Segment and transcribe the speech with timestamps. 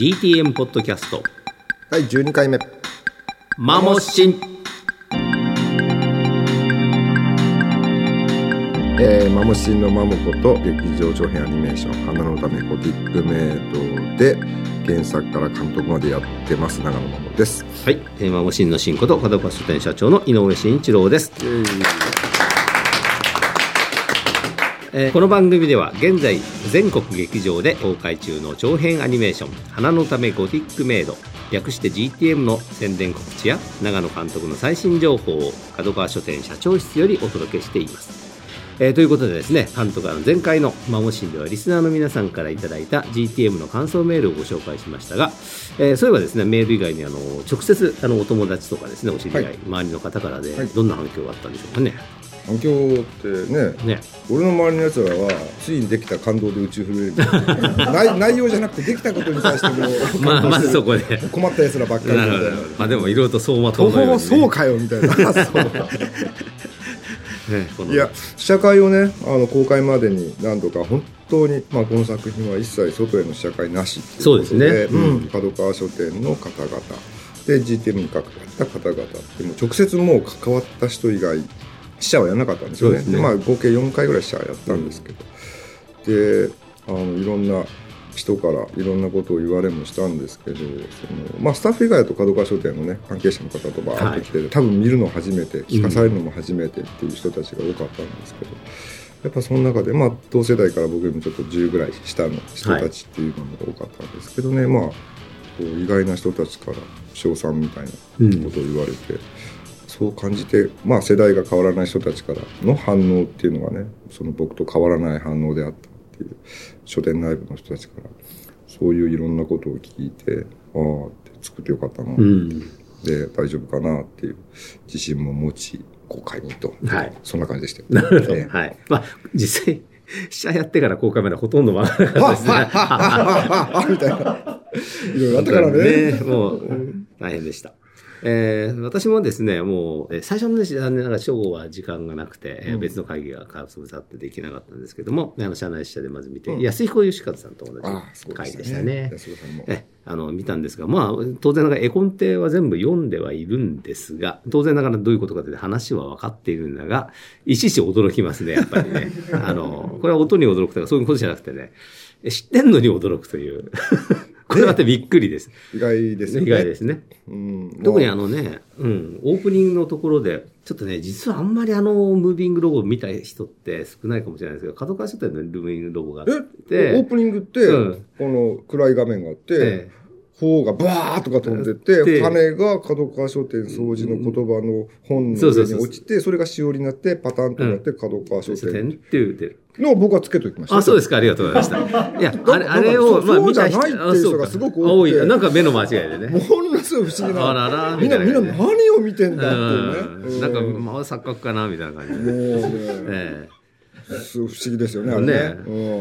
[0.00, 1.22] GTM ポッドキャスト。
[1.90, 2.58] 第12回目
[3.58, 4.40] マモシン。
[8.98, 14.38] えー、マモシンのマモこと劇場長編アニメーション「花のためゴティックメイド」で
[14.86, 17.66] 原作から監督までやってます長野マモです。
[17.84, 22.09] はい、えーマモシンの新こと角川書店社長の井上慎一郎です、えー
[25.12, 26.40] この番組では現在
[26.72, 31.16] 全国劇場で公開中の長編アニメーション「花のためゴティックメイド」
[31.52, 38.10] 略して GTM の宣伝告知や長野監督の最新情報を角川書店社長室よりお届けしています。
[38.80, 45.30] えーということでですね、監督あの前回のマモシンではリスナーの皆さんからいただいた GTM の感想メールをご紹介しましたが、
[45.78, 49.58] えーそういえばですね、メール以外にあの直接あのお友達とかですね、お知り合い、はい。
[49.66, 50.66] 周りの方からではい。
[50.68, 51.94] どんな反響があったんでしょうかね。
[52.46, 54.00] 反響ってねね。
[54.30, 57.26] 俺の周りのやつらはついにできた感動で宇宙震えるみたい
[57.76, 57.92] な。
[57.92, 59.88] 内内容じゃなくてできたことに対しても
[60.22, 61.04] まあ、まずそこで。
[61.30, 62.44] 困ったやつらばっかりなるほど。
[62.44, 62.68] なるほど。
[62.78, 64.28] まあでもいろいろと走馬灯ほのように、ね。
[64.28, 65.08] ほそうかよみたいな。
[67.50, 74.66] ねいや試写会をねあの公開までに何度か本当に、まあ、この作品は一切外への試写会なしっていそうですね。
[74.66, 75.28] うん。
[75.28, 76.80] 川書店の方々。
[77.46, 79.02] で GTM に関わった方々
[79.38, 81.38] でも直接もう関わった人以外
[82.00, 82.98] 試写はやらなかったんですよね。
[82.98, 83.20] ですね。
[83.20, 85.24] まあ、合計4回ぐらい試写やったんですけど、
[86.06, 86.50] で
[86.88, 87.64] あのいろんな
[88.16, 90.76] 人からいろんなことを言われもしたんですけどその、
[91.40, 98.50] まあ、スタッフ以外だと角川書店のね関係者の方とバーッと来て、多分見るの初めて聞かされるのも初めてっていう人たちが多かったんですけど、
[99.22, 104.94] やっぱその中で、まあ、同世代から僕よりもちょっと10ぐらい下の人たちっていうのが多かったんですけどね、まあこ
[105.60, 106.78] う意外な人たちから
[107.12, 109.20] 称賛みたいなことを言われて。
[110.00, 116.36] そう感じて、まあ、世代が変わらない人たちからの反応っていうのがねその僕と変わらない反応であったっていう
[116.86, 118.08] 書店内部の人たちから
[118.66, 122.60] そういういろんなことを聞いてああって作ってよかったな、うん。
[123.04, 124.36] で大丈夫かなっていう
[124.86, 128.34] 自信も持ち公開にと、はいそんな感じでしたよ なるほど。
[128.36, 128.76] ねはい。
[128.88, 129.04] まあ、
[129.34, 129.82] 実際、
[130.30, 132.52] 試写やってから公開までほとんど回らなかったですね。
[132.72, 134.16] あみたいな。
[135.14, 136.20] いろいろあったからね。
[136.24, 136.62] もう、
[137.20, 137.74] 大変でした。
[138.22, 149.10] えー私もですね、もう、えー最初のね、残念ながら正午は時間がなくて、えー別の会議がカーブさってできなかったんですけども、あの、社内試写でまず見て、うん安彦義和さんと同じ会ででしたね。
[150.04, 157.12] あの、見たんですが、まあ、当然ながら絵コンテは全部読んではいるんですが、当然ながらどういうことかというと話は分かっているんだが、
[157.46, 159.12] いちいち驚きますね、やっぱりね。
[159.32, 161.72] あの、これは音に驚くとかそういうことじゃなくてね、
[162.22, 163.70] え知ってんのに驚くという。
[164.50, 165.48] これはってびっくりです。
[165.72, 166.46] 意外ですよね。
[166.48, 167.02] 意外ですね。
[167.28, 167.80] うん。
[167.84, 178.06] 特にあの、のね、うん、オープニングのところで、ちょっとね、実はあんまりあの、ムービングロゴを見た人って少ないかもしれないですけど、角川書店のムービングロゴがあっえ、て、オープニングって、うん。
[178.18, 179.90] この暗い画面があって、え
[180.40, 190.76] 砲がバーッとか飛んででて、羽が角川書店掃除の言葉の本の上に落ちて、それがしおりになって、パタンとなって角川書書店店っていうての僕はつけときました。
[190.76, 192.20] あ、そうですか、ありがとうございました。
[192.20, 195.12] いや、 あれ、あれを、まあ、見た人がすごく多い。
[195.26, 196.26] なんか目の間違いでね。
[196.28, 197.50] ものすごい不思議な。
[197.50, 200.34] あららみんな、みんな何を見てんだっていうね。
[200.34, 203.48] うんなんか、もまあ、錯覚かな、みたいな感じで。
[204.10, 205.56] 不思議ですよね、ね。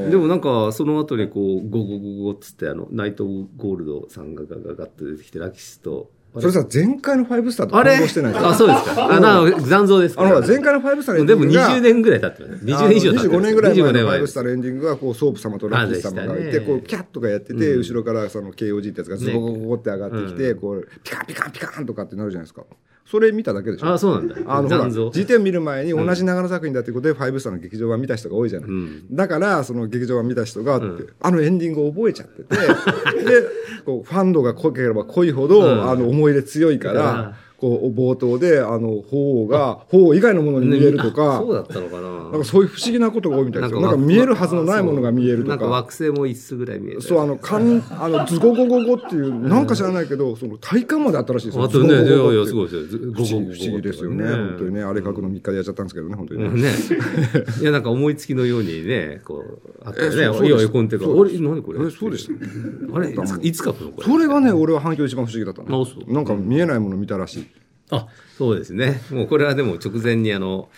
[0.10, 7.92] でもなんか、その後にこう、ゴゴゴゴっつって、あの、ナイトゴールドさんがガガガッと出てきて、ラキスと、あそれさ、前回の5スターとあれ？
[7.94, 9.16] 感動してないあ、そうですか。
[9.16, 10.22] あ、な、残像ですか？
[10.22, 12.66] あの前回の5スターのエンデでもィングが20年ぐらい経ってます。
[12.66, 22.64] 20年以上経って25年ぐらい前の25年前5スターのエンディングが、こう、ソープ様とラッキー様がいて、こう、キャッとかやってて、うん後ろからその KOG ってやつがズボゴゴゴって上がってきて、こう、ピカンピカンピカンとかってなるじゃないですか。
[23.10, 24.36] それ見ただけでしょあ、そうなんだ。
[24.46, 25.08] あの、ほら、残像。
[25.08, 28.70] GTM 見る前に同じ長野作品だっていうことで、5スターの劇場版見た人が多いじゃない。
[28.70, 29.16] うん。
[29.16, 33.48] だから、その劇場版見た人が、んあのエンディングを覚えちゃってて、で、
[33.84, 42.10] こう、ファンドが濃ければ濃いほど、うんあの、思い入れ強いから、こう、冒頭で、あの、鳳凰が、鳳凰以外のものに見えるとあか、そうだったのかな。
[42.32, 43.82] なんかそういう不思議なことが多いみたいですよ。
[43.82, 45.72] なんわか見えるはずのないものが見えるとなんかか。
[45.72, 47.02] 惑星も一つぐらい見える。
[47.02, 51.64] そう、あの、かん、あの、ズゴゴゴゴっていう、なんか知らないけど、その体感まであったらしいですよ。
[51.66, 52.84] あとね、いやいや、すごいですよ。
[52.86, 54.24] ず不思議ですよね。
[54.26, 54.84] 本当にね。
[54.84, 56.70] あれ書くの3日でやっちゃったんですけどね、本当にね。
[57.62, 60.22] いや、なんか思いつきのようにね、こう、あったよね。
[60.22, 61.06] えそうそうですいや、絵コンテが。
[61.06, 63.10] あれ、何これえそうでしたあれ、
[63.42, 64.08] いつ書くのこれ。
[64.08, 65.64] それがね、俺は反響一番不思議だった
[66.12, 67.49] なんか見えないもの見たらしい。
[67.92, 68.08] あ、
[68.38, 69.02] そうですね。
[69.12, 70.70] もうこれはでも直前にあの、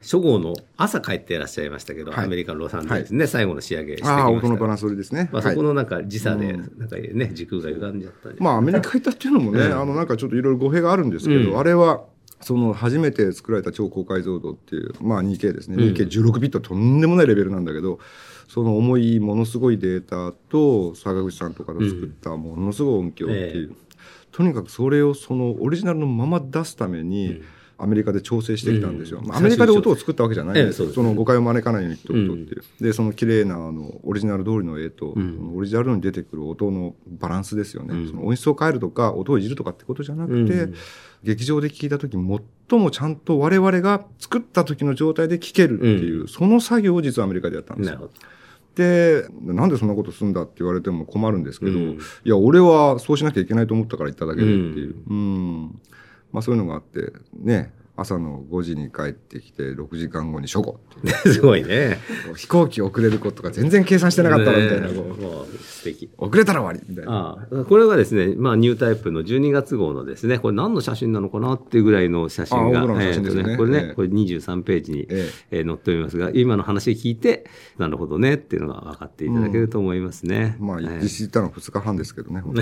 [0.00, 2.24] 初号の朝帰っていらっしゃいましたけど、はい。
[2.24, 5.28] アメリカのロサンゼルスね、最後の仕上げしてきまああ、した音のバランス取りですね。
[5.30, 5.56] まあ、そはい。
[5.56, 8.30] このなんか時差で、なんかね、時空が歪んじゃった。
[8.42, 11.58] まあ、アメリカ行ったっていうのもね、あの、なんかちょっといろいろ語弊があるんですけど、うん。
[11.58, 12.04] あれは、
[12.40, 15.76] その初めて作られた超高解像度っていう、まあ 2K ですね。
[15.76, 17.98] 2K16 ビットとんでもないレベルなんだけど、
[18.48, 23.76] その重いものすごいデータと坂口さんとかの作ったものすごい音響っていう、うん
[24.32, 27.42] とにかくそれをそのオリジナルのまま出すために、
[27.80, 29.20] アメリカで調整してきたんですよ。
[29.20, 30.88] うんまあアメリカで音を作ったわけじゃないんですよ。
[30.88, 32.62] ええその誤解を招かないようにってことっていう。
[32.80, 37.94] で、その綺麗なあのオリジナル通りの絵と、んそのオリジナルに出てくる音のバランスですよね。
[37.94, 40.74] うんその音質を変えるとか、音をいじるとかってことじゃなくて、うん
[41.22, 48.10] 劇場で聞いた時最もちゃんと我々が作った時の状態で聞けるっていう、うその作業を実はアメリカでやったんですよ。
[48.74, 54.96] で、なんでそんなことするんだって言われても困るんですけど、うんいや、俺はそうしなきゃいけないと思ったから言っただけでっていう。
[55.08, 55.80] うん。
[56.32, 60.80] まあそういうのがあって、ね、朝の5時に帰ってきて、6時間後に初号
[61.26, 61.98] すごいね。
[62.34, 66.08] 飛行機遅れることが全然計算してなかったらみたいな、ねもう素敵。
[66.16, 67.12] 遅れたら終わりみたいな。
[67.12, 77.44] ああこれがですね、まあ、ニュータイプの12月号のですね、これ何の写真なのかなっていうぐらいの写真が、ねえーとこれね、ええこれ23ページに、ええー載っておりますが、今の話聞いて、
[77.78, 80.56] なるほどねっていうのが分かっていただけると思いますね。
[80.58, 82.54] まあ、ええ実施行ったのは2日半ですけどね、本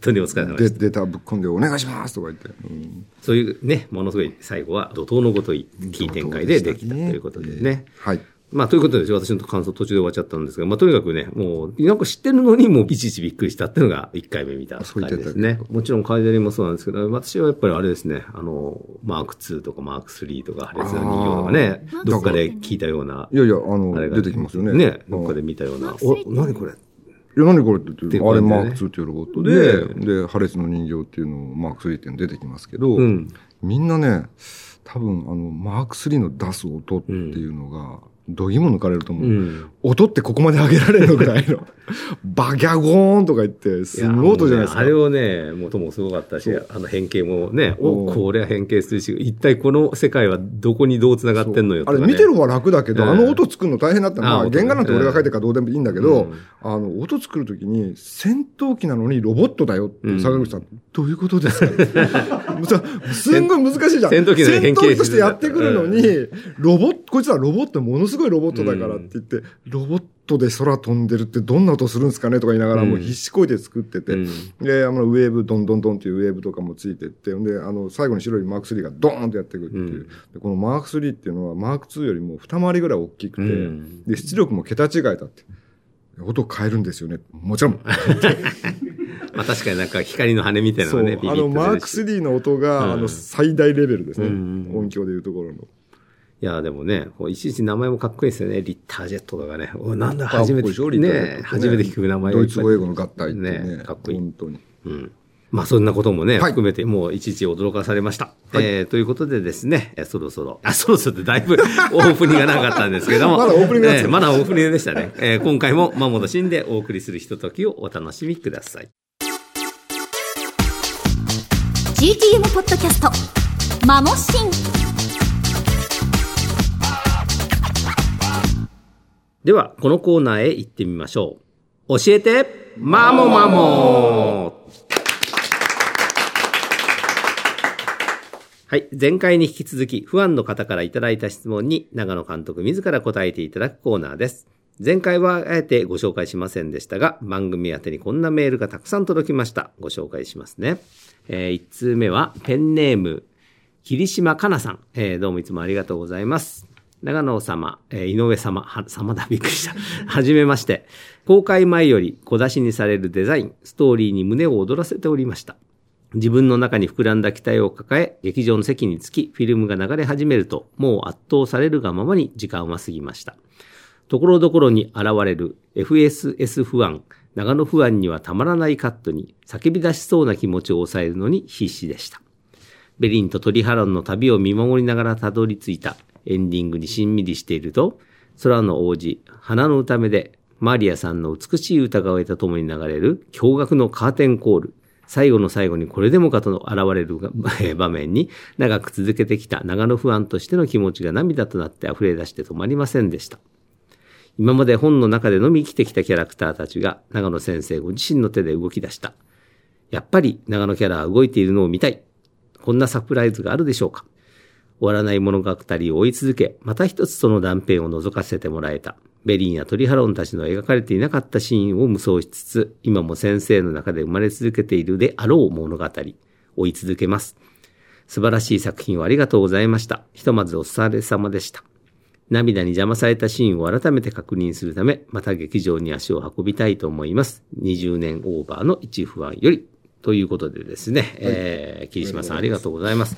[0.00, 0.78] 当に お疲れ様ででした。
[0.78, 2.48] データぶっ込んでお願いしますとか言って。
[2.48, 7.86] うんそういうね、ものすごい最後は怒涛のごとい、キー展開でできたということでね。
[7.98, 8.20] はい。
[8.52, 15.58] まあ、ということで、私の感想途中で終わっちゃったんですが、まあ、とにかくね、もう、なんか知ってるのに、もう、いちいちびっくりしたっていうのが、1回目見たそう感じですね。
[15.70, 24.72] もちろん、カイデリもそうなんですけど、私はやっぱりあれですね、あの、マーク2とかマーク3とか、破裂の人形とかねどっかで聞いたような、いやいや、あの、あれが出てきますよね。
[24.72, 26.74] ね、うんどっかで見たような、マーク3お、何これ？
[27.36, 33.28] いや、何これって言って、あれマーク2っていうロボットで、ねで、破裂の人形っていうのをマーク3っていうの出てきますけど、うん。
[33.64, 34.26] みんなね、
[34.84, 39.24] 多分、あの、マーク3の出す音っていうのが、どぎも抜かれると思う。
[39.26, 39.66] うん。
[39.82, 41.66] 音ってここまで上げられるのぐらいの、
[42.24, 44.80] バギャゴーンとか言って、すごい音じゃないですか。
[44.80, 48.14] あれをね、元もすごかったし、あの変形もね、お、うん。
[48.14, 51.86] これは変形するし、一体この世界はどこにどう繋がってんのよね。
[51.86, 53.10] あれ見てる方は楽だけど、うん。
[53.10, 56.32] あの音作るの大変だったら、まあ、原画なんて俺が書いてるからどうでもいいんだけど、うん。
[56.62, 60.62] あの、音作るときに、戦闘機なのにロボットだよってうん坂口さん、
[60.94, 61.68] どういうことですか？
[63.12, 64.10] すんごい難しいじゃん。
[64.12, 66.02] 戦闘機としてやってくるのに、
[66.58, 74.28] ロボット、こいつらロボット、ものすごいロボットだからって言って、ロボットで空飛んでるってどんな音するんですかねとか言いながら、うんもう必死こいて作ってて、うん
[74.60, 79.82] で、あの、ウェーブ、ドンドンドンっていうウェーブとかもついてって、で、あの、最後に白いマーク3がドーンとやってくるっていう。
[79.82, 85.44] うんでこのマーク3っていうのは、マーク2よりも二回りぐらい大きくて、うんで、出力も桁違いだって。
[86.22, 87.18] 音変えるんですよね。
[87.32, 87.80] もちろん。
[89.34, 94.28] まあ確かになんか光の羽みたいなのね、あの、マーク出るし3の音が、うんあの、最大レベルですね。
[94.28, 95.68] うん音響でいうところの。
[96.42, 98.60] いや、でもね、こういちいち名前もかっこいいですよね。
[98.60, 99.70] リッタージェットとかね。
[99.76, 103.76] おなんだ、初めてでしょリタージェットねね初めて聞く名前ドイツ語英語の合体ってね。
[103.78, 104.60] ねかっこいい本当に。
[104.86, 105.12] うん。
[105.50, 108.34] まあそんなこともね、はい含めてもういちいち驚かされました。
[108.52, 111.54] はいえー、ということでですね、えそろそろ、あ、そろそろってだいぶ
[111.94, 113.38] オープニングが長かったんですけども。
[113.38, 115.12] まだオープニングえーまだオープニングでしたね。
[115.18, 118.88] えー今回もマモのシーンでお送りするひとときをお楽しみください。
[122.00, 124.73] GTM ポッドキャストマモシン
[129.44, 131.36] では、このコーナーへ行ってみましょ
[131.86, 131.98] う。
[131.98, 134.70] 教えて、マモマモ
[138.68, 138.88] はい。
[138.98, 144.46] 前回に引き続き、不安の方からいただいた質問に、長野監督自ら答えていただくコーナーです。
[144.82, 149.72] 前回はあえてご紹介しませんでしたが、番組宛てにこんなメールがたくさん届きました。
[149.78, 150.78] ご紹介しますね。
[151.28, 153.24] え1通目は、ペンネーム、
[153.82, 154.78] 霧島かなさん。
[154.94, 156.73] えーどうもいつもありがとうございます。
[157.04, 159.74] 長野様、えー井上様、は、様だ、びっくりした。
[160.10, 160.86] はじめまして。
[161.26, 165.56] 公開前より小出しにされるデザイン、ストーリーに胸を躍らせておりました。
[166.14, 173.36] 自分の中に膨らんだ期待を抱え、劇場の席につき、フィルムが流れ始めると、もう圧倒されるがままに時間は過ぎました。
[174.08, 177.02] ところどころに現れる FSS 不安、
[177.34, 182.22] 長野不安にはたまらないカットに叫び出しそうな気持ちを抑えるのに必死でした。
[182.98, 185.96] ベリンとトリハロンの旅を見守りながらたどり着いた
[186.26, 187.98] エンディングにしんみりしていると、
[188.42, 194.74] 空の王子、花の歌目で、マリアさんの美しい歌声とともに流れる驚愕のカーテンコール。
[195.06, 197.18] 最後の最後にこれでもかと現れる
[197.76, 203.38] 場面に長く続けてきた長野不安としての気持ちが涙となって溢れ出して止まりませんでした。
[204.38, 209.14] 今まで本の中でのみ生きてきたキャラクターたちが長野先生ご自身の手で動き出した。
[209.90, 212.02] やっぱり長野キャラは動いているのを見たい。
[212.60, 214.06] こんなサプライズがあるでしょうか
[214.80, 218.96] 終わらない物語を追い続け、また一つその断片を覗かせてもらえた。
[219.24, 225.90] ベリンやトリハロンたちの描かれていなかったシーンを無双しつつ、今も先生の中で生まれ続けているであろう物語。
[226.56, 227.36] 追い続けます。
[228.06, 230.04] 素晴らしい作品をありがとうございました。
[230.12, 231.64] ひとまずお疲れ様でした。
[232.30, 237.44] 涙に邪魔されたシーンを改めて確認するため、また劇場に足を運びたいと思います。
[237.60, 239.66] 20年オーバーの一不安より。
[240.04, 243.16] ということでですね、えー、桐島さんありがとうございます。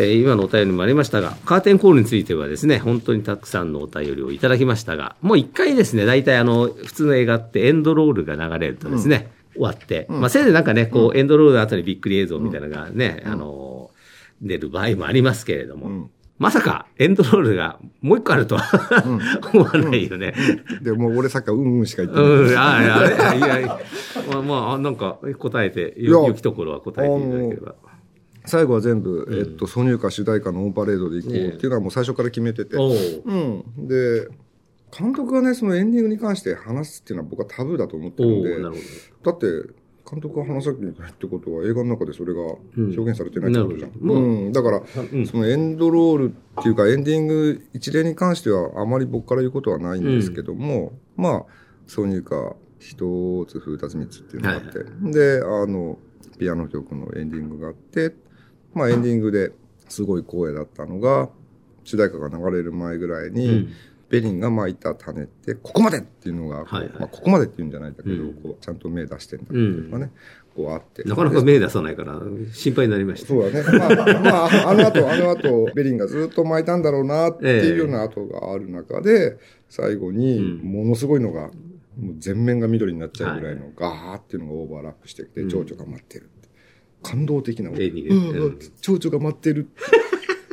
[0.00, 13.90] えー今のお便りもありましたが、カーテンコールについてはですね、本当にたくさんのお便りをいただきましたが、もう一回ですね、大体あの、普通の映画ってエンドロールが流れるとですね、終わって、まあせいぜいなんかね、こう、エンドロールの後にびっくり映像みたいなのがね、あの、
[14.40, 16.10] 出る場合もありますけれども、
[16.40, 19.04] まさかエンドロールがもう一個あるとは、
[19.52, 20.32] 思わないよね。
[20.80, 22.30] でもう俺さっきうんうんしか言ってない。
[22.30, 22.76] うん、あ
[23.28, 23.78] あ、いやいや、
[24.32, 27.74] まあ、まあ、なんか答えて、良きところは答えていただければ。
[28.46, 32.78] 最後は全部、えっと、挿入歌主題歌のオンパレードで行こうっていうのはもう最初から決めてて。
[32.78, 32.92] おう
[33.26, 33.86] うん。
[33.86, 34.26] で、
[34.98, 39.46] 監督がね、そのエンディングに関して話すっていうのは僕はタブーだと思ってるんで、だって、
[40.10, 42.40] 監督が話さなきゃいけないってことは映画の中でそれが
[42.76, 43.90] 表現されてないってことじゃん。
[43.90, 44.14] なるほど。
[44.14, 44.52] うん。
[44.52, 44.82] だから、
[45.26, 51.44] そのエンドロールっていうかエンディング一例に関してはあまり僕から言うことはないんですけども、まあ、
[51.86, 54.78] 挿入歌一つ、二つ、三つっていうのがあって、
[55.12, 55.98] で、あの、
[56.38, 58.14] ピアノ曲のエンディングがあって、
[58.74, 59.52] まあエンディングで
[59.88, 61.28] すごい光栄だったのが、
[61.84, 63.72] 主題歌が流れる前ぐらいに、うん
[64.10, 70.12] ベリンが巻いた種って、ここまでっていうのがこまあ、ここまでっていうんじゃないんだけど、うんこうちゃんと目出してんだっていうのがね、
[70.56, 71.04] こうあって。
[71.04, 71.10] ど。
[71.10, 72.20] なかなか目出さないから、
[72.52, 73.28] 心配になりました。
[73.28, 73.78] そうだね。
[73.78, 79.38] まあ、まあ、あの後、あの後、ベリンがずっと巻いたんだろうなっていうような跡がある中で、
[79.68, 81.50] 最後に、ものすごいのが、
[81.96, 86.48] もう全面が緑になっちゃうぐらいのガーっていうのがオーバーラップしてきて、蝶々が待ってるって。
[87.02, 87.70] 感動的な。
[87.70, 89.68] 蝶々が待ってる。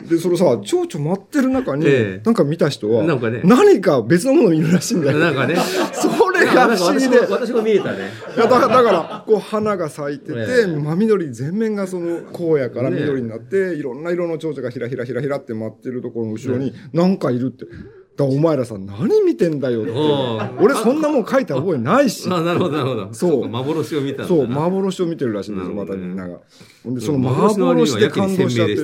[0.04, 5.18] で、そのさ、蝶々待ってる中に、ええなんか見た人は、なんかね何か別のもの見るらしいんだよ。
[5.18, 5.56] なんかね、
[5.92, 7.20] それが不思議で。
[7.20, 8.12] 私も見えたね。
[8.36, 17.66] いやだから、だから、こう、花が咲いてて、ええ真緑、全面がその、荒野から緑になって、いろんな色の蝶々がひらひらひらひらって待ってるところの後ろに、なんかいるって。
[18.18, 19.92] だお前らさ、何見てんだよって。
[20.60, 22.28] 俺そんなもん書いた覚えないし。
[22.32, 23.14] あなるほど、なるほど。
[23.14, 26.40] そうか幻を見たそう、幻を見てるらしいんですよ、またみんなが。
[26.84, 28.76] ほんで、その幻で感動しちゃって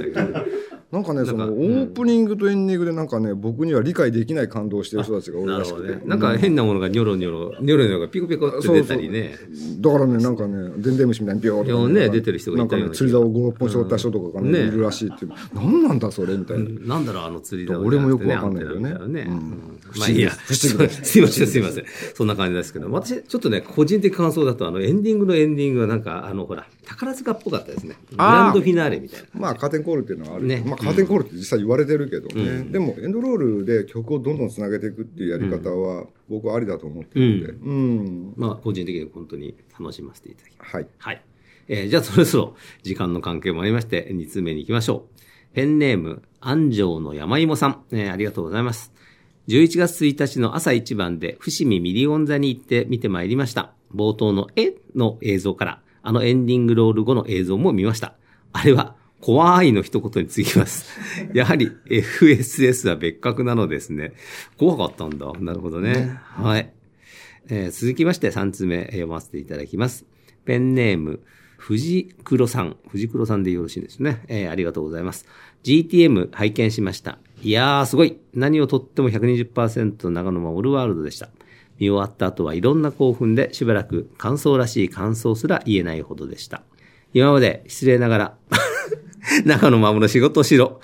[0.94, 6.02] なんかね、その、オープニングとエンディングでなんかね、僕には理解できない感動をしてる人たちが多いならしくてね。。
[6.06, 9.34] なんか変なものがニョロニョロ、ニョロニョロがピコピコって出たりね。
[9.80, 15.32] だからね、なんかね、でんでん虫みたいにビョーとかね出てる人がいたななんかね、釣り竿を5、6本背負った人とかがね、ねいるらしいっていう。
[15.56, 16.96] 何なんだそれみたいな。
[16.96, 19.26] なんだろう、あの釣り竿俺もよくわかんないけどねうんね。
[19.98, 20.30] まあいいや。
[20.30, 20.88] すいま
[21.28, 21.86] せん、すいません。
[22.14, 27.96] そんな感じですけど、私、ちょっとね、個人的感想だと、あの、エンディングのエンディングはなんか、あの、ほら、宝塚っぽかったですね。
[28.12, 29.28] グランドフィナーレみたいな。
[29.34, 30.46] まあ、カーテンコールっていうのはある。
[30.46, 32.64] ねまあ、カーテンコールって実際言われてるけどね。
[32.72, 37.48] でも、エンドロールで曲をどんどん繋げていくっていうやり方は、僕はありだと思ってるんで。
[37.50, 38.34] うん。
[38.36, 40.76] まあ、個人的に本当に楽しませていただきます。
[40.76, 40.88] はい。
[40.98, 41.22] はい。
[41.70, 45.08] えーじゃあそろそろ時間の関係もありまして、2通目に行きましょ
[45.52, 45.56] う。
[45.56, 48.92] ペンネーム、安城の山芋さん、えーありがとうございます。
[49.48, 53.74] 11月1日の朝一番で伏見ミリオン座に行って見てまいりました。
[53.96, 58.16] 冒頭のえの映像から、あのエンディングロール後の映像も見ました。
[58.52, 60.86] あれは、怖いの一言につきます。
[61.34, 64.12] やはり FSS は別格なのですね。
[64.58, 65.32] 怖かったんだ。
[65.40, 66.20] なるほどね。
[66.22, 66.70] はい。
[67.48, 70.06] えー続きまして3通目読ませていただきます。
[70.44, 71.22] ペンネーム、
[71.56, 72.76] 藤黒さん。
[72.90, 74.24] 藤黒さんでよろしいですね。
[74.28, 75.26] えーありがとうございます。
[75.64, 77.18] GTM 拝見しました。
[77.42, 78.18] いやー、すごい。
[78.34, 81.30] 何をとっても120%長野守るワールドでした。
[81.80, 86.62] 見終わった後はいろんな興奮でしばらく感想らしい感想すら言えないほどでした。
[87.14, 88.38] 今まで失礼ながら、
[89.46, 90.82] 中野守の仕事をしろ。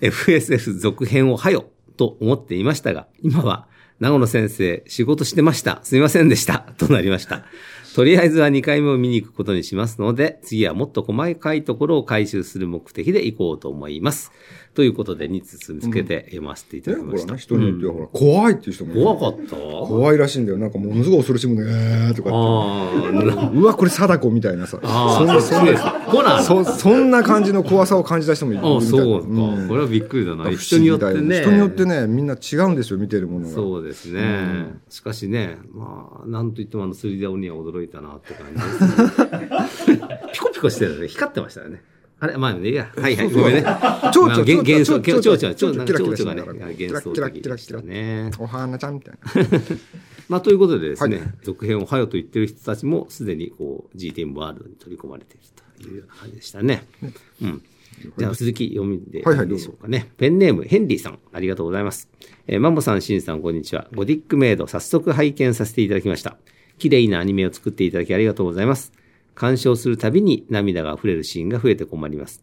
[0.00, 3.66] FSF 続編をはよと思っていましたが、今は
[4.00, 5.80] 長野先生仕事してました。
[5.82, 6.66] すいませんでした。
[6.76, 7.44] となりました。
[7.96, 14.32] とりあえずは2回目を見に行くことにしますので、次はもっと細かいところを回収する目的で行こうと思います。
[14.74, 17.24] ということで2つつけて読ませていたね、だきました。
[17.24, 19.56] ほらね、人によってはほら、怖いっていう人もいる怖かった？
[19.56, 20.58] 怖いらしいんだよ。
[20.58, 23.56] なんかものすごい恐ろしいもんね、えーとかって。
[23.58, 24.78] うわ、これ貞子みたいなさ。
[24.82, 28.78] そんな、そうんな、そ、そんな感じの怖さを感じた人もいるあ。
[28.82, 30.50] そうか、んこれはびっくりだな。
[30.50, 31.40] 人によってね。
[31.40, 33.54] 人によってね、みんな違うんですよ、見てるものが。
[33.54, 34.74] そうですね。
[34.90, 40.30] しかしね、まあ、なんといってもあの釣り竿には驚いたなって感じです、ね。
[40.32, 41.08] ピコピコしてるね。
[41.08, 41.82] 光ってましたよね。
[42.18, 43.62] あれまあね、いや、はいはい、ごめんね。
[44.12, 48.30] 蝶々幻幻想、蝶々蝶々、蝶々、がね、幻想的でしたね。
[48.38, 49.60] お花ちゃんみたいな。
[50.28, 55.42] まあ、ということでですね、はい続編をはよと言ってる人たちも、すでにこう、GTM ワールドに取り込まれている
[55.82, 56.84] というような感じでしたね。
[57.42, 57.62] うん。
[58.18, 60.10] じゃあ続き読みでいいでしょうかね。
[60.16, 62.08] ペンネーム、ヘンリーさん、ありがとうございます。
[62.46, 63.88] えーマンボさん、シンさん、こんにちは。
[63.94, 66.38] ゴディックメイド、早速拝見させていただきました。
[66.78, 68.92] 綺麗なアニメを作っていただきありがとうございます。
[69.34, 72.42] 鑑賞するたびに涙が溢れるシーンが増えて困ります。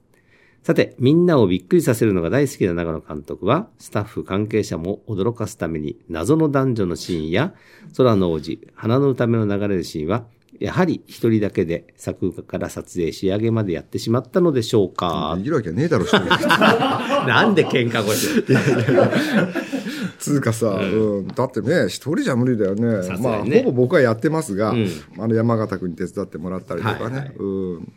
[0.64, 7.54] さて、みんなをびっくりさせるのが大好きな長野監督は、スタッフ関係者も驚かすために、謎の男女のシーンや、
[7.98, 10.26] 空の王子、花のための流れるシーンは、
[10.60, 16.06] やはり一人だけで作画から撮影仕上げまでやってしまったのでしょうかできるわけねえだろ、
[17.28, 18.46] なんで喧嘩腰
[20.24, 23.04] つうかさ、うん、だってね、一人じゃ無理だよね。
[23.04, 24.88] さすまあ、ほぼ僕はやってますが、うん
[25.20, 27.04] あの、山形君に手伝ってもらったりとかね。
[27.04, 27.94] はいはいうん。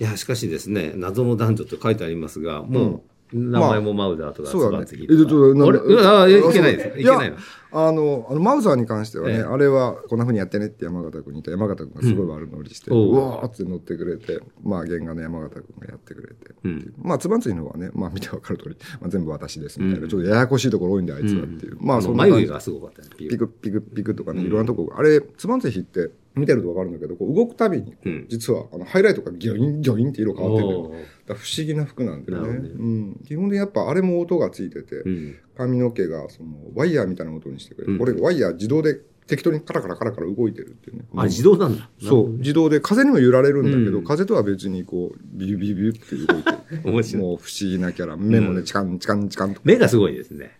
[0.00, 4.86] いや、しかしですね、謎の男女と書いてありますが、もう、名前もマウダーとか、そうだね。
[4.88, 6.98] あいけないです。
[6.98, 7.32] いいけない
[7.72, 9.40] あの、あの、マウザーに関してはね、ええ。
[9.42, 11.50] あれはこんな風にやってねって山形君に言った。
[11.52, 16.94] 山形君がすごい悪乗りして、ううんわーって乗ってくれて、まあ、原画の山形君がやってくれて、うん。
[16.98, 21.78] まあ、つばんついの方はね、まあ、見てわかる通り、まあ、全部私ですみたいな、ちょっとややこしいところ多いんで、あいつはっていう。
[21.80, 22.32] まあ、そんな感じ。
[22.32, 32.48] 眉毛がすごかったピクピクピクとかね、いろんなとこ、あれ、つばんついって見てるとわかるんだけど、こう動くたびに、うん実はあのハイライトがギョインギョインって色変わってるんだよおーだから不思議な服なんだよね。
[32.48, 33.20] うん。
[33.26, 35.36] 基本でやっぱあれも音がついてて、うん。
[35.56, 37.92] 髪の毛がそのワイヤーみたいな音にしてくれる。
[37.94, 41.04] うんこれワイヤー自動で適当にカラカラカラカラ動いてるっていうね。
[41.16, 41.88] あ、自動なんだ。
[42.02, 42.30] そう。
[42.38, 46.82] 自動で風にも揺られるんだけど、うん風とは別にこう、ビュービュービューって動いてる。
[46.90, 47.22] 面白い。
[47.22, 48.16] もう不思議なキャラ。
[48.16, 49.60] 目もね、チカンチカンチカンとか。
[49.64, 50.58] 目がすごいですね。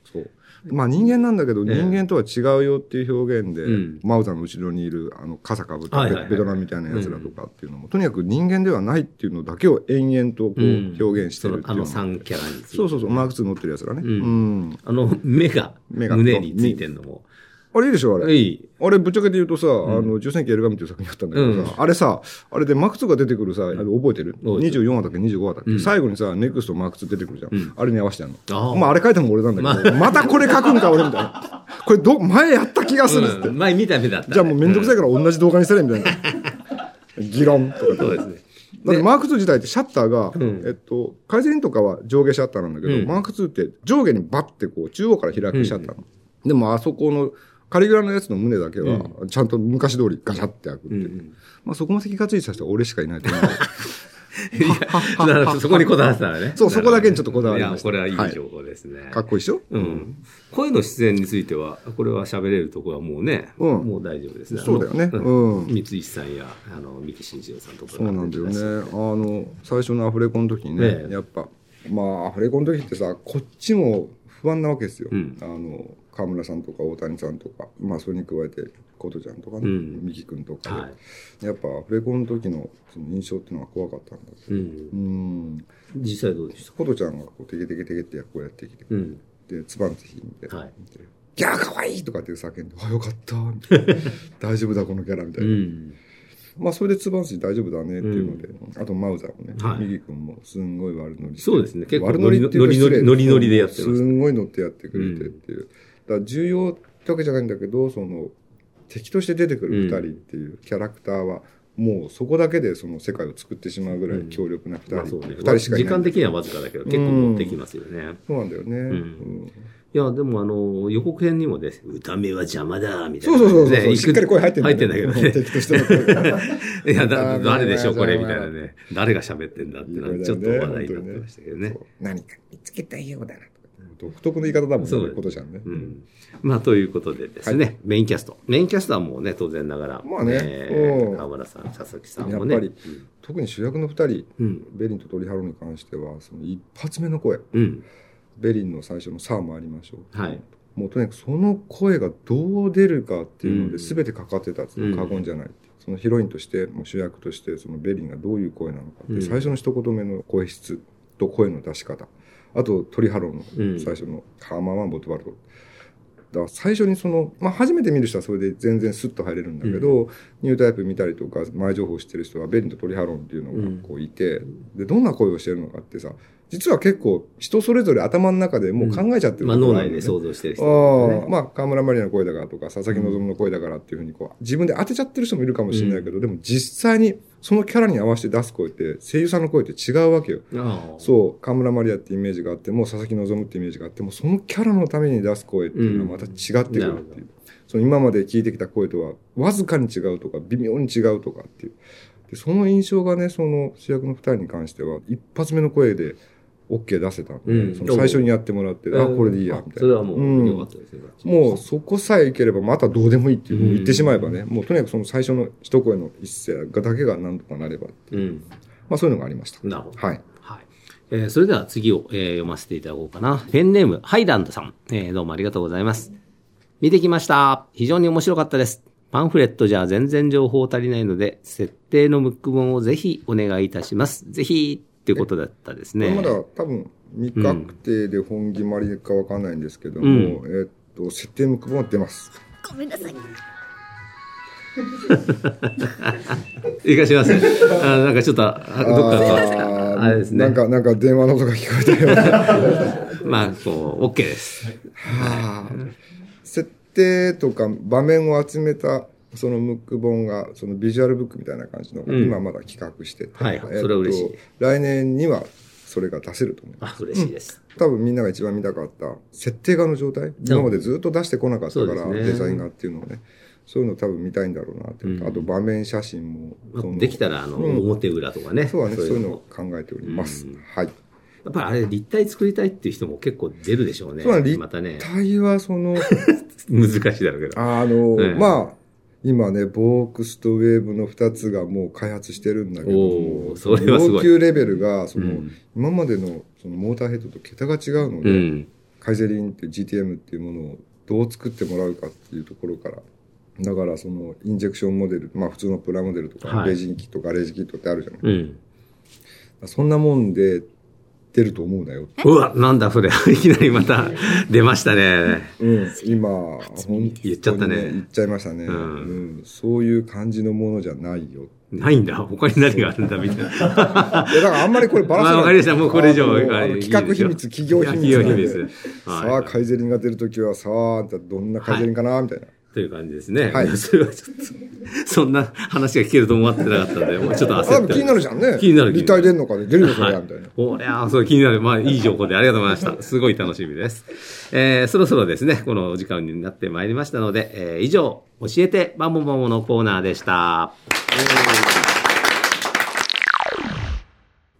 [0.64, 12.64] まあ人間なんだけど、ええ人間とは違うよっていう表現で、うんマウザの後ろにいる、あの、傘かぶったベベトナムみたいなやつらとかっていうのも、とにかく人間ではないっていうのだけを延々とこう、うん表現してるっていうそのあのの3キャラに。
[12.64, 14.02] そうそうそう、マーク2乗ってるやつらね。
[14.02, 14.78] ううんん。
[14.84, 17.24] あの、目が、目が胸についてんのも。
[17.72, 18.34] あれいいでしょ、あれ。
[18.34, 18.68] いい。
[18.80, 24.34] あれ、ぶっちゃけて言うとさ、あの、重戦記エルガミっていう作品あったんだけどさ、あれさ、あれでマーク2が出てくるさ、あれ覚えてる？
[24.42, 27.72] 覚えて ?24 話だっけ ?25 話だっけ、最後にさ、ネクストマーク2出てくるじゃん。
[27.76, 28.58] あれに合わせてやるの。
[28.58, 31.66] あーまあ、あれ書いたのも俺なんだけど、またこれ書くんか、俺みたいな。
[31.86, 33.48] これど、前やった気がするって。
[33.48, 34.32] うん前見た目だった。
[34.32, 36.10] じゃあもうめんどくさいから同じ動画にしたらみたいな。
[37.22, 38.34] 議論とかそうですね。
[38.84, 45.96] だってマーク2自体ってシャッターが、んえっと、改善とかは上下シャッターなんだけど、うんマーク2って上下にバッてこう中央から開くシャッター
[46.46, 47.30] でもあそこの
[47.70, 51.08] カリグラのやつの胸だけは、ちゃんと昔通りガシャって開くっていう。
[51.08, 53.42] うんまあそこまで気がついてた人は俺しかいないと思う。
[54.56, 56.52] いや、だからそこにこだわってたらね。
[56.56, 59.10] そうそこだけにちょっとこだわりましたいや、これはいい情報ですね。
[59.12, 59.60] かっこいいでしょ？
[59.70, 60.16] うん。
[60.50, 64.62] 声の出演については、これは喋れるところはもうね、うんもう大丈夫ですね。
[64.64, 67.92] そうだよねうん三石さんや、あの、三木慎一郎さんとか。
[67.92, 68.56] そうなんだよね。
[68.56, 71.46] あの、最初のアフレコの時にね、ええやっぱ、
[71.90, 74.08] まあ、アフレコの時ってさ、こっちも
[74.42, 75.08] 不安なわけですよ。
[75.12, 85.64] うんあの、河村さんとか大谷さんとか、まあ、それに加えて、琴ちゃんとかね、うん三木君とかで、はいやっぱアフレコの時のその印象っていうのは怖かったんだけど、うん。
[85.94, 86.72] うん、実際どうでした？
[86.72, 89.20] 琴ちゃんがこう、テケテケテケってこうやってきて、うん。
[89.48, 90.72] で、つばんつひ見て、はい
[91.36, 93.94] ギャーかわいいとかって叫んで、あ、よかったみたいな
[94.40, 95.54] 大丈夫だ、このキャラみたういな。
[95.54, 95.94] ん。
[96.58, 99.80] まあ、それでつばんつ大丈夫だねっていうので、あとマウザーもね、はい。
[99.80, 101.86] 右君もすんごい悪乗りそうですね。
[101.86, 105.68] 結構悪乗りっていうと失礼ノリノリノリでやってますすんごい乗ってやってくれてっていう。
[106.06, 108.28] だから重要ってわけじゃないんだけど、その、
[108.88, 111.42] 敵として出てくる二人っていうキャラクターは、
[111.76, 115.42] もうそこだけでその世界を作ってしまうぐらい強力な二人、まあそうね二。
[115.42, 115.94] 人しかい時ない。
[115.98, 118.16] 間的にはわずかだけど、結構持ってきますよね。
[118.26, 118.76] そうなんだよね。
[118.76, 119.52] うん
[119.92, 123.38] いや、でもあの、予告編にもね、歌目は邪魔だ、みたいな。
[123.38, 125.32] そうそうそうそう、しっかり声入ってん入ってんだけどね。
[125.32, 126.40] 敵としての声が。
[126.86, 128.76] いや、だ誰でしょう、これ、みたいなね。
[128.92, 131.86] 誰が喋ってんだってちょっと話題になってましたけどねそう。
[132.00, 133.50] 何か見つけたいようだなとか。
[134.00, 135.60] 独特の言い方だもんね、そうことじゃんね。
[135.64, 136.02] うん。
[136.42, 138.38] まあ、ということでですね、メインキャスト。
[138.46, 142.54] メインキャストはもうね、当然ながら、まあねうんえー川村さん、佐々木さんもね。
[142.54, 142.74] やっぱり、
[143.20, 144.66] 特に主役の二人、うん。
[144.72, 147.84] ベリンとトリハロに関しては、その一発目の声、うん。
[148.38, 150.18] ベリンの最初のさあ回りましょう。
[150.18, 150.40] はい。
[150.74, 160.80] もうとにかくその声がどう出るかっていうのうんで全てかかってたって過言じゃない、そのヒロインとしてもう主役としてそのベリンがどういう声なのかって、うん最初の一言目の声質
[161.18, 162.06] と声の出し方
[162.54, 163.74] あとトリハロうん。
[163.74, 170.08] の最初のカーマワンボトバルト、だから最初にその、まあ、初めて見る人はそれで全然スッと入れるんだけど、
[170.42, 174.40] ニュータイプ見たりとか前情報を知ってる人はベリンとトリハロンっていうのがこういて、
[174.74, 176.12] でどんな声をしてるのかってさ
[176.50, 180.00] 実は結構人それぞれ頭の中でもう考えちゃってるまあ、脳内ところがあるのね。
[180.00, 181.22] で想像してる人ね。
[181.26, 190.40] あ、まあ、河村マリアの声だからとか、佐々木希の声だからっていうふうに、こう、自分で当てちゃってる人もいるかもしれないけど、でも実際にそのキャラに合わせて出す声って、声優さんの声って違うわけよ。
[190.98, 197.28] そう、河村マリアってイメージがあっても、佐々木希ってイメージがあっても、そのキャラのために出す声っていうのはまた違ってくるっていう。
[197.66, 201.72] その今まで聞いてきた声とは、わずかに違うとか、微妙に違うとかっていう。
[202.30, 206.16] でその印象がね、その主役の二人に関しては、一発目の声で
[206.70, 209.80] OK 出せたんで、うんその最初にやってもらって、あ、これでいいや、みたいな。
[209.80, 211.00] それはもうんう良かったですね。
[211.24, 218.44] もうそこさえいければまたどうでもいいっていう、言ってしまえばね、もうとにかくその最初の一声の一声がだけが何とかなればっていう、うん。
[218.88, 219.60] まあそういうのがありました。
[219.66, 219.98] なるほど。
[219.98, 220.20] はい。
[220.40, 220.58] はい。
[221.10, 223.44] えーそれでは次を、えー読ませていただこうかな。
[223.50, 224.74] ペンネーム、ハイランドさん。
[224.92, 226.12] えーどうもありがとうございます。
[226.80, 227.66] 見てきました。
[227.72, 228.82] 非常に面白かったです。
[229.10, 234.24] パンフレットじゃ全然情報足りないので、設定のムック本をぜひお願いいたします。
[234.30, 236.14] ぜひ、っていうことだったですね。
[236.14, 242.30] まだ多分未確定で本決まりかわかんないんですけども、うんえーっと設定ムック本は出ます
[242.68, 243.14] ごめんなさい。
[246.84, 247.32] いかします。
[247.82, 250.38] あなんかちょっと、あどっかあれですね。
[250.44, 254.66] なんかなんか電話の音が聞こえたような まあ、こう、OK です。
[254.94, 255.72] はあ
[256.44, 262.24] 設定とか場面を集めたそのムック本がそのビジュアルブックみたいな感じの、うん。
[262.24, 264.34] 今まだ企画してて、はいそれは嬉しい。
[264.58, 265.44] 来年には
[265.86, 267.62] それが出せると思いますあ、嬉しいです。
[267.76, 272.22] 多分みんなが一番見たかった設定画の状態今までずっと出してこなかったから、ね。
[272.22, 273.20] デザイン画っていうのをね。
[273.66, 275.26] そういうの多分見たいんだろうなって、うん。
[275.26, 277.78] あと場面写真もまあできたら、あの、うん。
[277.78, 278.66] 表裏とかね。
[278.66, 278.96] そうはね。
[278.96, 279.28] そういうの。
[279.28, 280.60] をも考えております、うん。
[280.74, 280.86] はい。
[280.86, 284.24] やっぱりあれ、立体作りたいっていう人も結構出るでしょうね。
[284.24, 284.56] そうだね。
[284.56, 284.94] またね。
[284.94, 285.94] 立、体はその
[286.68, 287.60] 難しいだろうけど。
[287.60, 288.79] あの、ええまあ、
[289.22, 298.68] 今ね、ボークスとウェーブの2つがもう開発してるんだけども、それはすごい要求レベルが、その、うん今までのそのモーターヘッドと桁が違うのうで、ん。
[298.98, 302.96] カイゼリンって GTM っていうものをどう作ってもらうかっていうところから、
[303.60, 308.20] だからそのインジェクションモデル、まあ普通のプラモデルとか、はいレジンキット、ガレージキットってあるじゃない。
[308.22, 308.58] うん。
[309.66, 310.62] そんなもんで
[311.32, 312.08] 出ると思うなよ。
[312.24, 313.10] うわ、なんだそれ。
[313.32, 314.10] いきなりまた
[314.50, 315.42] 出ましたね。
[315.60, 316.28] うん、今、
[316.86, 321.42] 本言っちゃったね言っちゃいましたね、うんうんそういう感じのものじゃないよ。
[321.72, 322.16] ないんだ。
[322.16, 323.44] 他に何があるんだ、みたいな。
[323.48, 325.32] いや、だからあんまりこれバラさない。
[325.34, 326.26] まあわかりましたもうこれ以上
[326.80, 328.68] 企画秘密、企業秘密
[329.04, 332.46] さあ、カイゼリンが出るときは、さあ、どんなカイゼリンかな、みたいな。
[332.72, 333.50] という感じですね。
[333.52, 334.42] はい それはちょっと、
[335.06, 338.56] そんな話が聞けると思ってなかったんで、もうちょっと焦ってあ、気になるじゃんね。
[338.60, 338.92] 気になる。
[338.92, 340.48] 立体出んのかね、出るのかみたいな。
[340.56, 341.60] こりゃあ、そう気になる。
[341.60, 343.02] まあ、いい情報でありがとうございました。
[343.02, 344.04] すごい楽しみです。
[344.52, 350.72] えー、そろそろですね、このお時間になってまいりましたので、えー、以上、教えてバモバモのコーナーでした。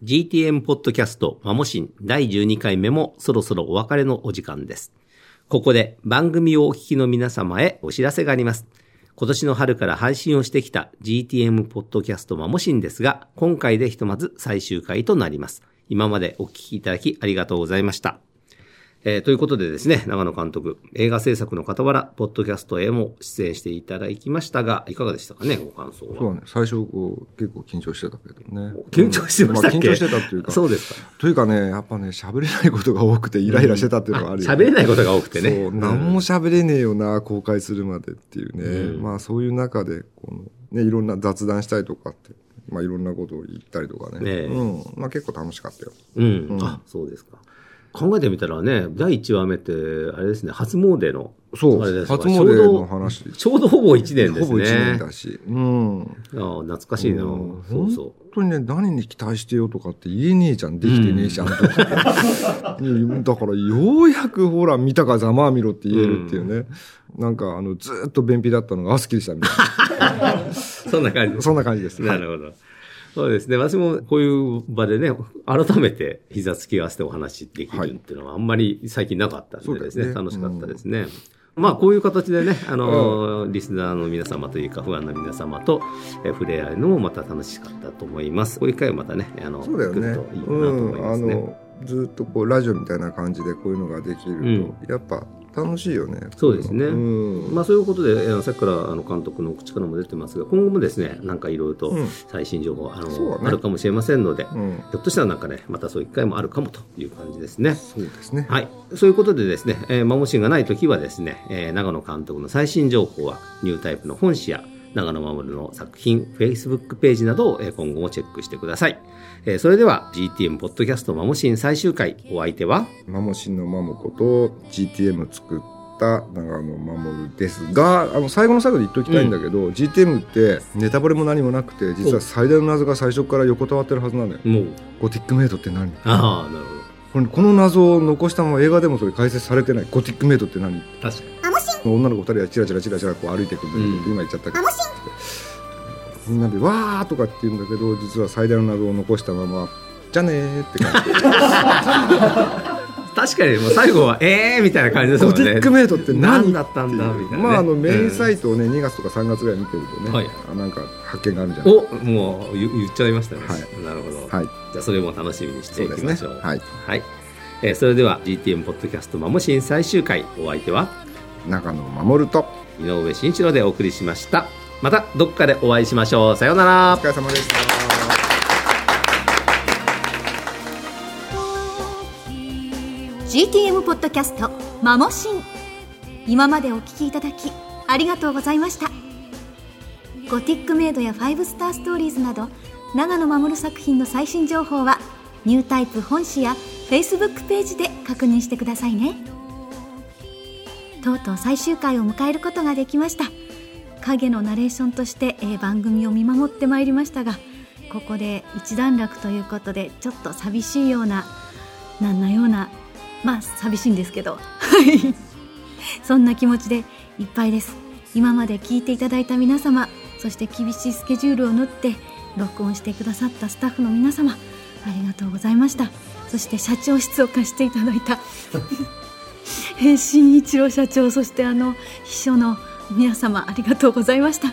[0.03, 4.93] GTM ポッドキャストマモシン第12回目もそろそろお別れのお時間です。
[5.49, 8.67] ここで番組をお聞きの皆様へお知らせがあります。
[9.21, 15.63] 今年の春から配信をしてきた GTM ポッドキャストマモシンですが、今回でひとまず最終回となります。
[15.91, 18.19] 今までお聞きいただきありがとうございました。
[19.03, 26.17] えーということでですね、長野監督、映画制作の傍ら、ポッドキャストへも出演していただきましたが、いかがでしたかね、ご感想は？
[26.19, 26.43] そうだね。
[26.45, 28.75] 最初、こう、結構緊張してたけどね。
[28.91, 30.53] 緊張してましたっけ、あ緊張してたっていうか。
[30.53, 31.11] そうですか。
[31.19, 35.51] というかね、やっぱね、喋れないことが多くてイライラしてたっていうのがあるよ、ね喋れないことが多くてね。
[35.51, 38.65] そう、何も喋れねえよな、公開するまでっていうね。
[38.65, 42.33] うんまあそういう中で、この、ね、いろんな雑談したりとかって、
[42.69, 44.21] まあいろんなことを言ったりとかね。
[44.21, 44.85] ねえうん。
[44.97, 45.93] まあ結構楽しかったよ。
[46.17, 46.47] うん。
[46.51, 47.39] うんあ、そうですか。
[47.93, 51.33] 考えてみたらね、第1話目って、あれですね、初�詣の。
[51.57, 52.17] そうあれですか？
[52.17, 54.47] 初詣の話ちょうどちょうどほぼ1年ですね。
[54.47, 55.41] ほぼ1年だし。
[55.49, 56.03] うん。
[56.03, 56.09] ああ
[56.63, 57.25] 懐かしいな。
[57.25, 60.79] うんそうそ本当にね、何に期待してよとかって言えねえじゃん。
[60.79, 61.75] できてねえし、あの時っ
[62.77, 66.67] てうん だから、ようやくほら、見たかざまあみろって言えるっていうね。
[67.19, 69.51] なんか、あの、ずーっと便秘だったのが、あ、すっきりしたみたい
[70.51, 70.55] う。
[70.55, 71.43] そんな感じな。
[71.43, 72.01] そんな感じです。
[72.03, 72.53] なるほど。
[73.15, 73.57] そうですね。
[73.57, 75.13] 私もこういう場でね、
[75.47, 81.07] 改めて膝つき合わせてお話できるっていうのはあんまり最近なかったんでですね、楽しかったですね。
[81.57, 85.83] まあこういう形でね、あのリスナーの皆様というか、不安の皆様と
[86.25, 88.61] え触れ合えるのもまた楽しかったと思います。
[88.61, 91.35] こういう会をまたね、あの、そうだといいかなと思いますね。
[91.35, 96.21] うん、あのずっとこうラジオみたいな感じでこういうのができると、うんやっぱ楽しいよね。
[96.37, 96.87] そうですね。
[96.87, 97.55] うん。
[97.55, 102.09] まあそういうことで、あのさっきからあの監督の口からも出てますが、今後もですね、なんかいろいろとうん。
[102.29, 103.43] 最新情報、あの、そうだね。
[103.47, 104.83] あるかもしれませんので、うん。
[104.91, 107.75] ひょっとしたらなんかね、またそういう機会もあるかもという感じですね。
[107.75, 108.47] そうですね。
[108.49, 108.69] はい。
[108.95, 118.99] そういうことでですね、えー、マモシンがないときはですね、えー長野監督の最新情報は、ニュータイプの本誌や、長野守の作品、Facebook ページなどをえー今後もチェックしてください。
[119.47, 125.61] えーそれでは、GTM ポッドキャストマモシン最終回、お相手は、マモシンのマモコと GTM 作っ
[126.01, 134.39] た長野守ですがあの最後の最後で言っておきたいんだけど、GTM ってネタバレも何もなくて実は最大の謎が最初から横たわってるはずなのよ。
[134.45, 134.67] もう、
[135.01, 135.93] ゴティックメイドって何？
[136.05, 136.80] ああ、なるほど。
[137.13, 139.87] この謎を残したまま映画でもそれ解説されてない？
[139.91, 140.81] ゴティックメイドって何？
[141.03, 141.23] 確か
[141.85, 141.93] に。
[141.95, 144.13] 女の子二人がチラチラチラチラこう歩いてくるんだけど、うん。
[144.13, 144.65] 今言っちゃったけど
[146.29, 149.69] みんなで「わー」とかって言うんだけど実は最大の謎を残したまま
[150.13, 150.93] 「じゃあねー」って感
[152.63, 152.70] じ
[153.15, 155.39] 確かにもう最後はえーみたいな感じですもんね。
[155.39, 160.31] ゴティックメイドって何何だったんだみたいな、ね、まああのメインサイイトをね2月とか3月ぐらい見てるとね、はい。
[160.51, 163.61] あなんか発見があるんじゃないおもう言言っちゃいましたね、はい。
[163.85, 164.47] なるほど、はい。
[164.73, 166.41] じゃあそれも楽しみにしていうきましょう。
[166.43, 166.61] はい。
[166.87, 167.03] はい。
[167.63, 170.89] えーそれでは GTM ポッドキャストマモシン最終回お相手は？
[171.49, 172.47] 中野守と。
[172.81, 174.47] 井上慎一郎でお送りしました。
[174.83, 176.37] またどっかでお会いしましょう。
[176.37, 176.95] さようなら。
[176.95, 177.80] お疲れ様でした
[183.41, 184.51] GTM ポッドキャスト
[184.85, 185.43] 「マモシン」
[186.29, 187.51] 今までお聞きいただき
[187.87, 188.91] ありがとうございました。
[190.31, 192.51] ゴティックメイドやファイブスターストーリーズなど
[192.95, 194.99] 長野守作品の最新情報は
[195.47, 196.55] ニュータイプ本誌や
[196.91, 199.15] Facebook ページで確認してくださいね。
[201.03, 203.25] とうとう最終回を迎えることができました。
[204.03, 207.39] 影のナレーションとして、えー番組を見守ってまいりましたが
[207.91, 211.25] ここで一段落ということでちょっと寂しいような
[212.03, 212.69] なんなような
[213.25, 214.33] まあ寂しいんですけど。
[214.33, 214.41] は
[214.83, 215.15] い。
[216.03, 216.85] そんな気持ちで
[217.19, 217.75] いっぱいです。
[218.15, 221.95] 今まで聞いていただいた皆様そして厳しいスケジュールを縫って
[222.37, 224.37] 録音してくださったスタッフの皆様あ
[225.01, 225.91] りがとうございました。
[226.29, 228.19] そして社長室を貸していただいた
[229.97, 232.57] 新一郎社長そしてあの秘書の
[232.91, 234.49] 皆様ありがとうございました。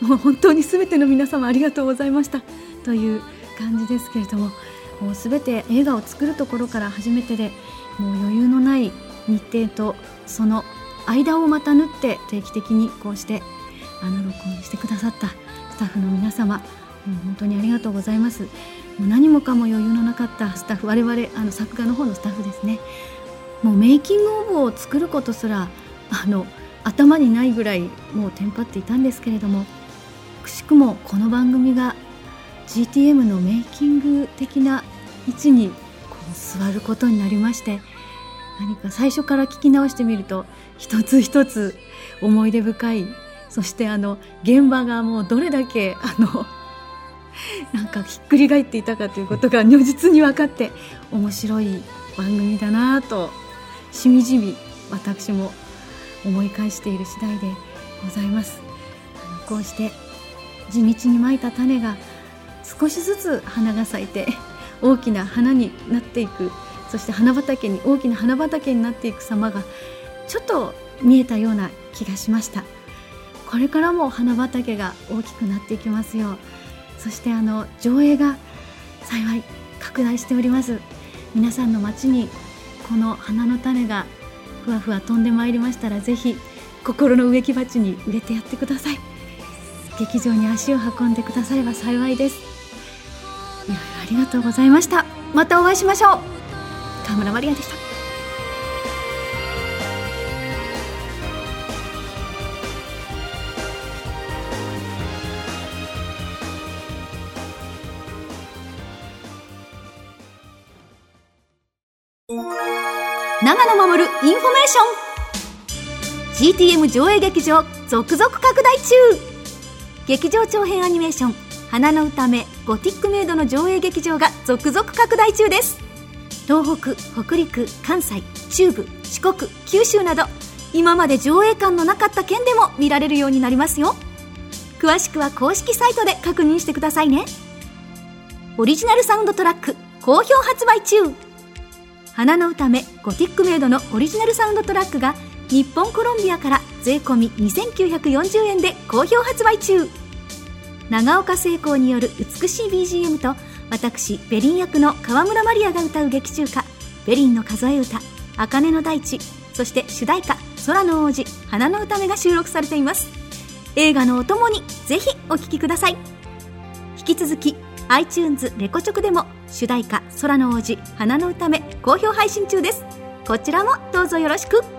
[0.00, 2.42] もう本当に全ての皆様ありがとうございました。
[2.84, 3.22] という
[3.58, 4.50] 感じですけれども
[5.00, 7.50] もう全て映画を作るところから初めてで
[7.98, 8.92] もう余裕のない
[9.28, 10.64] 日程とその
[11.06, 13.42] 間をまた縫って定期的にこうして
[14.02, 18.42] あの録音してくださったスタッフの皆様もう本当にありがとうございます。
[18.98, 22.80] もう何もかも余裕のなかったスタッフ我々あの作画の方のスタッフですね。
[23.62, 25.68] もうメイキングオブを作ることすら
[26.10, 26.46] あの
[26.84, 27.82] 頭にないぐらい
[28.12, 29.64] もうテンパっていたんですけれども
[30.42, 31.94] くしくもこの番組が
[32.68, 34.84] GTM のメイキング的な
[35.28, 35.70] 位置に
[36.34, 37.80] 座ることになりまして
[38.60, 40.46] 何か最初から聞き直してみると
[40.78, 41.74] 一つ一つ
[42.22, 43.06] 思い出深い。
[43.48, 46.44] そしてあの現場がもうどれだけあの
[47.72, 50.72] なんかひっくり返っていたかということが如実に分かって
[51.12, 51.82] 面白い
[52.18, 53.30] 番組だなと
[53.92, 54.56] しみじみ
[54.90, 55.52] 私も
[56.24, 57.46] 思い返している次第で
[58.04, 58.60] ございます。
[59.48, 59.92] こうして
[60.70, 61.96] 地道にまいた種が
[62.64, 64.26] 少しずつ花が咲いて
[64.82, 66.50] 大きな花になっていく。
[66.90, 69.62] そして花畑に大きな花畑になっていく様が
[70.28, 72.62] ちょっと見えたような気がしました。
[73.50, 76.36] これからも花畑が大きくなっていきますよ
[76.98, 78.36] そしてあの上映が
[79.02, 79.44] 幸い
[79.78, 80.80] 拡大しております。
[81.34, 82.28] 皆さんの街に
[82.88, 84.06] この花の種が
[84.64, 86.36] ふわふわ飛んでまいりましたらぜひ
[86.84, 88.98] 心の植木鉢に植えてやってください。
[89.98, 92.45] 劇場に足を運んでくだされば幸いです。
[94.08, 95.04] りがとうございました。
[95.34, 96.18] またお会いしましょう。
[97.06, 97.76] 川村マリアでした。
[113.44, 116.82] 永野護るインフォメーション。
[116.82, 118.94] GTM 上映劇場続々拡大中。
[120.06, 121.34] 劇場長編アニメーション
[121.70, 125.78] 「花の詩女 ゴティックメード」の上映劇場が続々拡大中です。
[126.46, 130.24] 東北北陸関西中部四国九州など
[130.72, 133.96] 今まで上映館のなかった県でも見られるようになりますよ。
[134.78, 137.24] 詳しくは公式サイトで確認してくださいね。
[138.58, 140.96] オリジナルサウンドトラック好評発売中。
[142.12, 145.14] 花の歌目ゴティックメイドのオリジナルサウンドトラックが
[145.48, 149.88] 日本コロンビアから税込み2940円で好評発売中。
[150.90, 153.34] 長岡聖光による美しい BGM と
[153.70, 156.64] 私ベリン役の川村マリアが歌う劇中歌
[157.06, 158.00] 「ベリンの数え歌」
[158.36, 159.18] 「茜の大地」
[159.52, 163.08] そして主題歌「空の王子花の歌目」が収録されています。
[163.74, 165.96] 映画のお供にぜひお聴きください。
[166.98, 167.56] 引き続き
[167.88, 172.84] iTunes レコチョクでも主題歌「空の王子花の歌目」好評配信中です。
[173.26, 174.75] こちらもどうぞよろしく。